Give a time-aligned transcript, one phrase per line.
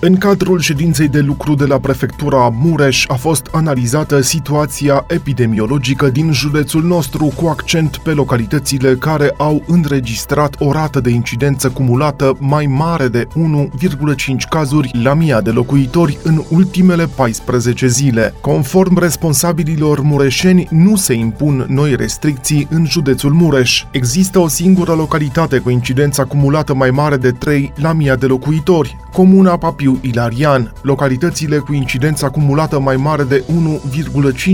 [0.00, 6.32] în cadrul ședinței de lucru de la prefectura Mureș a fost analizată situația epidemiologică din
[6.32, 12.66] județul nostru cu accent pe localitățile care au înregistrat o rată de incidență cumulată mai
[12.66, 18.34] mare de 1,5 cazuri la mia de locuitori în ultimele 14 zile.
[18.40, 23.84] Conform responsabililor mureșeni, nu se impun noi restricții în județul Mureș.
[23.90, 28.96] Există o singură localitate cu incidența cumulată mai mare de 3 la mia de locuitori,
[29.12, 33.44] comuna Papiu Ilarian, localitățile cu incidență acumulată mai mare de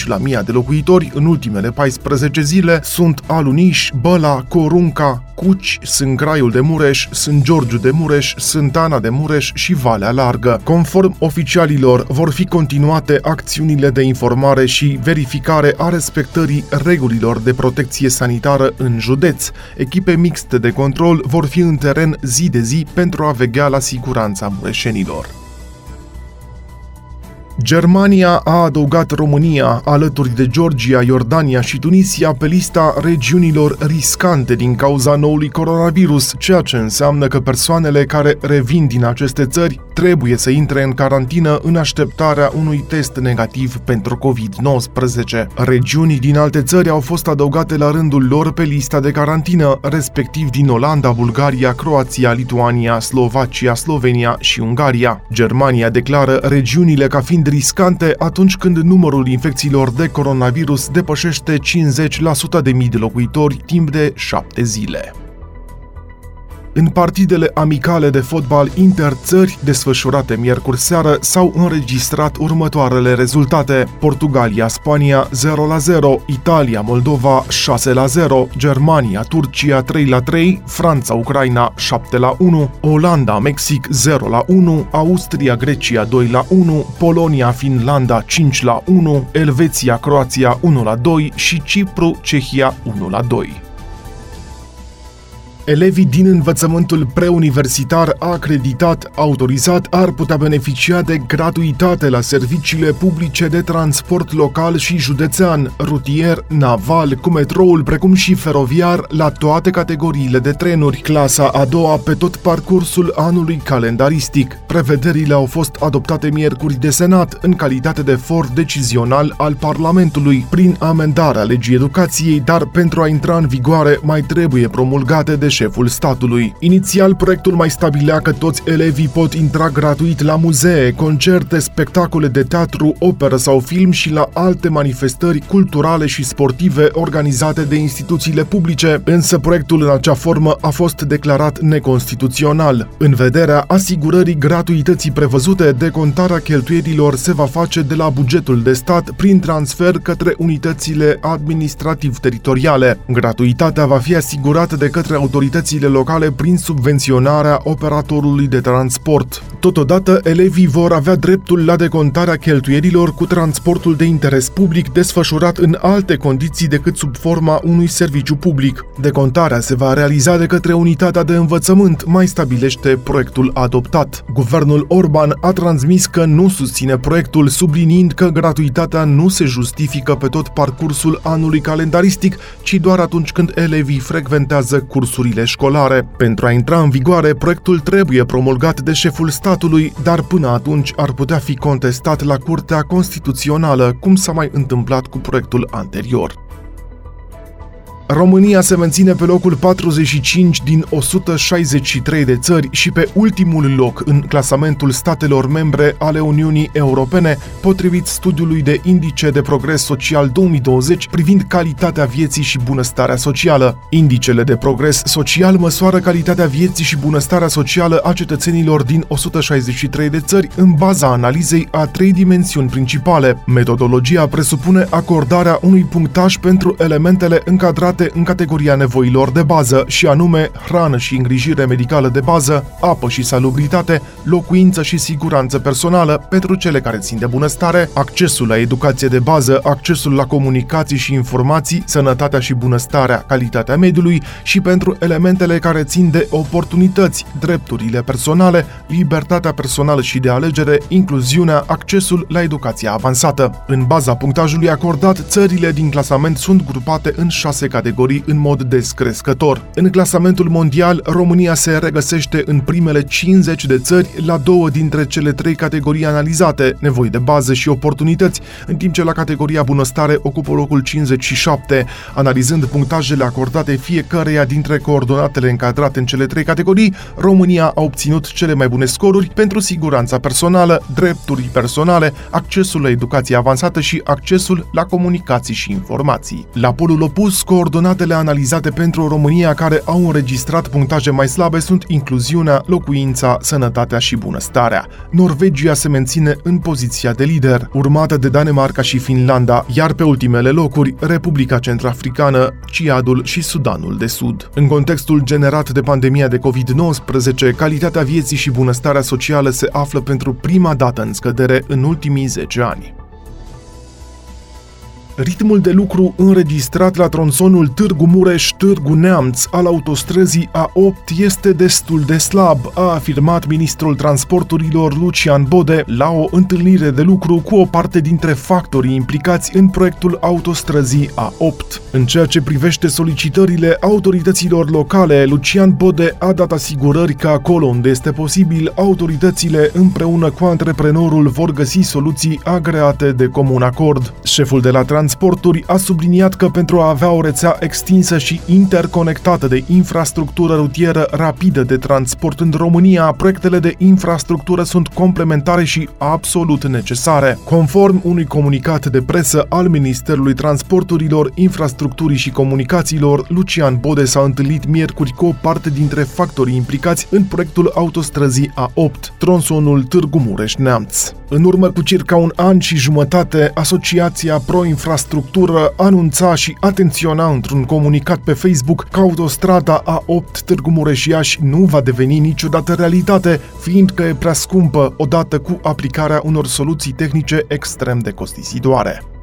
[0.00, 6.16] 1,5 la mii de locuitori în ultimele 14 zile sunt Aluniș, Băla, Corunca, Cuci, sunt
[6.16, 10.60] Graiul de Mureș, sunt Giorgiu de Mureș, sunt Ana de Mureș și Valea Largă.
[10.64, 18.08] Conform oficialilor, vor fi continuate acțiunile de informare și verificare a respectării regulilor de protecție
[18.08, 19.50] sanitară în județ.
[19.76, 23.78] Echipe mixte de control vor fi în teren zi de zi pentru a veghea la
[23.78, 25.43] siguranța mureșenilor.
[27.62, 34.74] Germania a adăugat România, alături de Georgia, Iordania și Tunisia, pe lista regiunilor riscante din
[34.74, 40.50] cauza noului coronavirus, ceea ce înseamnă că persoanele care revin din aceste țări trebuie să
[40.50, 45.46] intre în carantină în așteptarea unui test negativ pentru COVID-19.
[45.56, 50.50] Regiuni din alte țări au fost adăugate la rândul lor pe lista de carantină, respectiv
[50.50, 55.22] din Olanda, Bulgaria, Croația, Lituania, Slovacia, Slovenia și Ungaria.
[55.32, 61.56] Germania declară regiunile ca fiind riscante atunci când numărul infecțiilor de coronavirus depășește
[62.58, 65.12] 50% de mii de locuitori timp de șapte zile.
[66.76, 73.86] În partidele amicale de fotbal interțări desfășurate miercuri seară s-au înregistrat următoarele rezultate.
[73.98, 79.86] Portugalia, Spania 0-0, Italia, Moldova 6-0, Germania, Turcia 3-3,
[80.66, 86.08] Franța, Ucraina 7-1, Olanda, Mexic 0-1, Austria, Grecia 2-1,
[86.98, 90.60] Polonia, Finlanda 5-1, Elveția, Croația
[91.30, 93.63] 1-2 și Cipru, Cehia 1-2.
[95.64, 103.62] Elevii din învățământul preuniversitar acreditat, autorizat, ar putea beneficia de gratuitate la serviciile publice de
[103.62, 110.50] transport local și județean, rutier, naval, cu metroul, precum și feroviar, la toate categoriile de
[110.50, 114.54] trenuri, clasa a doua pe tot parcursul anului calendaristic.
[114.66, 120.76] Prevederile au fost adoptate miercuri de Senat în calitate de for decizional al Parlamentului, prin
[120.78, 126.54] amendarea legii educației, dar pentru a intra în vigoare mai trebuie promulgate de șeful statului.
[126.58, 132.42] Inițial, proiectul mai stabilea că toți elevii pot intra gratuit la muzee, concerte, spectacole de
[132.42, 139.02] teatru, operă sau film și la alte manifestări culturale și sportive organizate de instituțiile publice,
[139.04, 142.88] însă proiectul în acea formă a fost declarat neconstituțional.
[142.98, 149.10] În vederea asigurării gratuității prevăzute, decontarea cheltuielilor se va face de la bugetul de stat
[149.10, 152.98] prin transfer către unitățile administrativ-teritoriale.
[153.08, 159.42] Gratuitatea va fi asigurată de către autorități autoritățile locale prin subvenționarea operatorului de transport.
[159.60, 165.78] Totodată, elevii vor avea dreptul la decontarea cheltuielilor cu transportul de interes public desfășurat în
[165.80, 168.84] alte condiții decât sub forma unui serviciu public.
[169.00, 174.24] Decontarea se va realiza de către unitatea de învățământ, mai stabilește proiectul adoptat.
[174.32, 180.26] Guvernul Orban a transmis că nu susține proiectul, subliniind că gratuitatea nu se justifică pe
[180.26, 186.08] tot parcursul anului calendaristic, ci doar atunci când elevii frecventează cursurile cursurile școlare.
[186.16, 191.12] Pentru a intra în vigoare, proiectul trebuie promulgat de șeful statului, dar până atunci ar
[191.12, 196.43] putea fi contestat la Curtea Constituțională, cum s-a mai întâmplat cu proiectul anterior.
[198.06, 204.20] România se menține pe locul 45 din 163 de țări și pe ultimul loc în
[204.20, 211.44] clasamentul statelor membre ale Uniunii Europene, potrivit studiului de indice de progres social 2020 privind
[211.48, 213.78] calitatea vieții și bunăstarea socială.
[213.90, 220.20] Indicele de progres social măsoară calitatea vieții și bunăstarea socială a cetățenilor din 163 de
[220.20, 223.42] țări în baza analizei a trei dimensiuni principale.
[223.46, 230.06] Metodologia presupune acordarea unui punctaj pentru elementele încadrate clasificate în categoria nevoilor de bază, și
[230.06, 236.54] anume hrană și îngrijire medicală de bază, apă și salubritate, locuință și siguranță personală pentru
[236.54, 241.82] cele care țin de bunăstare, accesul la educație de bază, accesul la comunicații și informații,
[241.86, 249.52] sănătatea și bunăstarea, calitatea mediului și pentru elementele care țin de oportunități, drepturile personale, libertatea
[249.52, 253.64] personală și de alegere, incluziunea, accesul la educația avansată.
[253.66, 258.62] În baza punctajului acordat, țările din clasament sunt grupate în șase categorii categorii în mod
[258.62, 259.62] descrescător.
[259.74, 265.32] În clasamentul mondial, România se regăsește în primele 50 de țări la două dintre cele
[265.32, 270.52] trei categorii analizate, nevoi de bază și oportunități, în timp ce la categoria bunăstare ocupă
[270.52, 277.80] locul 57, analizând punctajele acordate fiecăreia dintre coordonatele încadrate în cele trei categorii, România a
[277.80, 284.00] obținut cele mai bune scoruri pentru siguranța personală, drepturi personale, accesul la educație avansată și
[284.04, 286.46] accesul la comunicații și informații.
[286.52, 287.72] La polul opus, coordonatele
[288.14, 294.86] analizate pentru România care au înregistrat punctaje mai slabe sunt incluziunea, locuința, sănătatea și bunăstarea.
[295.10, 300.50] Norvegia se menține în poziția de lider, urmată de Danemarca și Finlanda, iar pe ultimele
[300.50, 304.50] locuri Republica Centrafricană, Ciadul și Sudanul de Sud.
[304.54, 310.34] În contextul generat de pandemia de COVID-19, calitatea vieții și bunăstarea socială se află pentru
[310.34, 312.94] prima dată în scădere în ultimii 10 ani.
[315.16, 322.18] Ritmul de lucru înregistrat la tronsonul Târgu Mureș-Târgu Neamț al autostrăzii A8 este destul de
[322.18, 328.00] slab, a afirmat ministrul transporturilor Lucian Bode la o întâlnire de lucru cu o parte
[328.00, 331.82] dintre factorii implicați în proiectul autostrăzii A8.
[331.90, 337.88] În ceea ce privește solicitările autorităților locale, Lucian Bode a dat asigurări că acolo unde
[337.88, 344.14] este posibil, autoritățile împreună cu antreprenorul vor găsi soluții agreate de comun acord.
[344.22, 348.40] Șeful de la trans Transporturi a subliniat că pentru a avea o rețea extinsă și
[348.46, 355.88] interconectată de infrastructură rutieră rapidă de transport în România, proiectele de infrastructură sunt complementare și
[355.98, 357.38] absolut necesare.
[357.44, 364.66] Conform unui comunicat de presă al Ministerului Transporturilor, Infrastructurii și Comunicațiilor, Lucian Bode s-a întâlnit
[364.66, 371.12] miercuri cu o parte dintre factorii implicați în proiectul autostrăzii A8, tronsonul Târgu Mureș-Neamț.
[371.28, 377.64] În urmă cu circa un an și jumătate, Asociația Pro Infrastructură anunța și atenționa într-un
[377.64, 384.14] comunicat pe Facebook că autostrada A8 Târgu Mureș nu va deveni niciodată realitate, fiindcă e
[384.14, 389.13] prea scumpă odată cu aplicarea unor soluții tehnice extrem de costisitoare.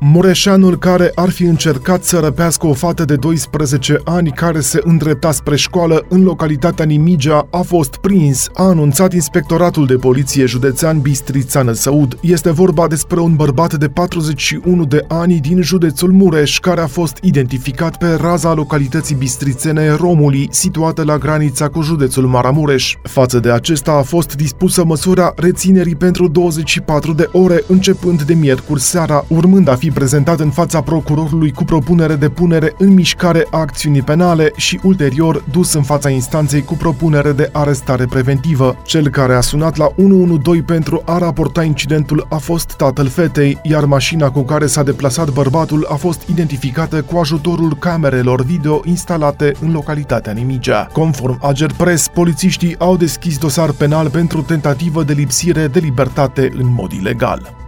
[0.00, 5.32] Mureșanul care ar fi încercat să răpească o fată de 12 ani care se îndrepta
[5.32, 11.62] spre școală în localitatea Nimigea a fost prins, a anunțat inspectoratul de poliție județean Bistrița
[11.62, 12.18] Năsăud.
[12.20, 17.18] Este vorba despre un bărbat de 41 de ani din județul Mureș care a fost
[17.22, 22.96] identificat pe raza localității bistrițene Romului, situată la granița cu județul Maramureș.
[23.02, 28.80] Față de acesta a fost dispusă măsura reținerii pentru 24 de ore începând de miercuri
[28.80, 33.46] seara, urmând a fi fi prezentat în fața procurorului cu propunere de punere în mișcare
[33.50, 38.76] a acțiunii penale și ulterior dus în fața instanței cu propunere de arestare preventivă.
[38.84, 43.84] Cel care a sunat la 112 pentru a raporta incidentul a fost tatăl fetei, iar
[43.84, 49.72] mașina cu care s-a deplasat bărbatul a fost identificată cu ajutorul camerelor video instalate în
[49.72, 50.88] localitatea Nimigea.
[50.92, 56.72] Conform Ager Press, polițiștii au deschis dosar penal pentru tentativă de lipsire de libertate în
[56.72, 57.67] mod ilegal.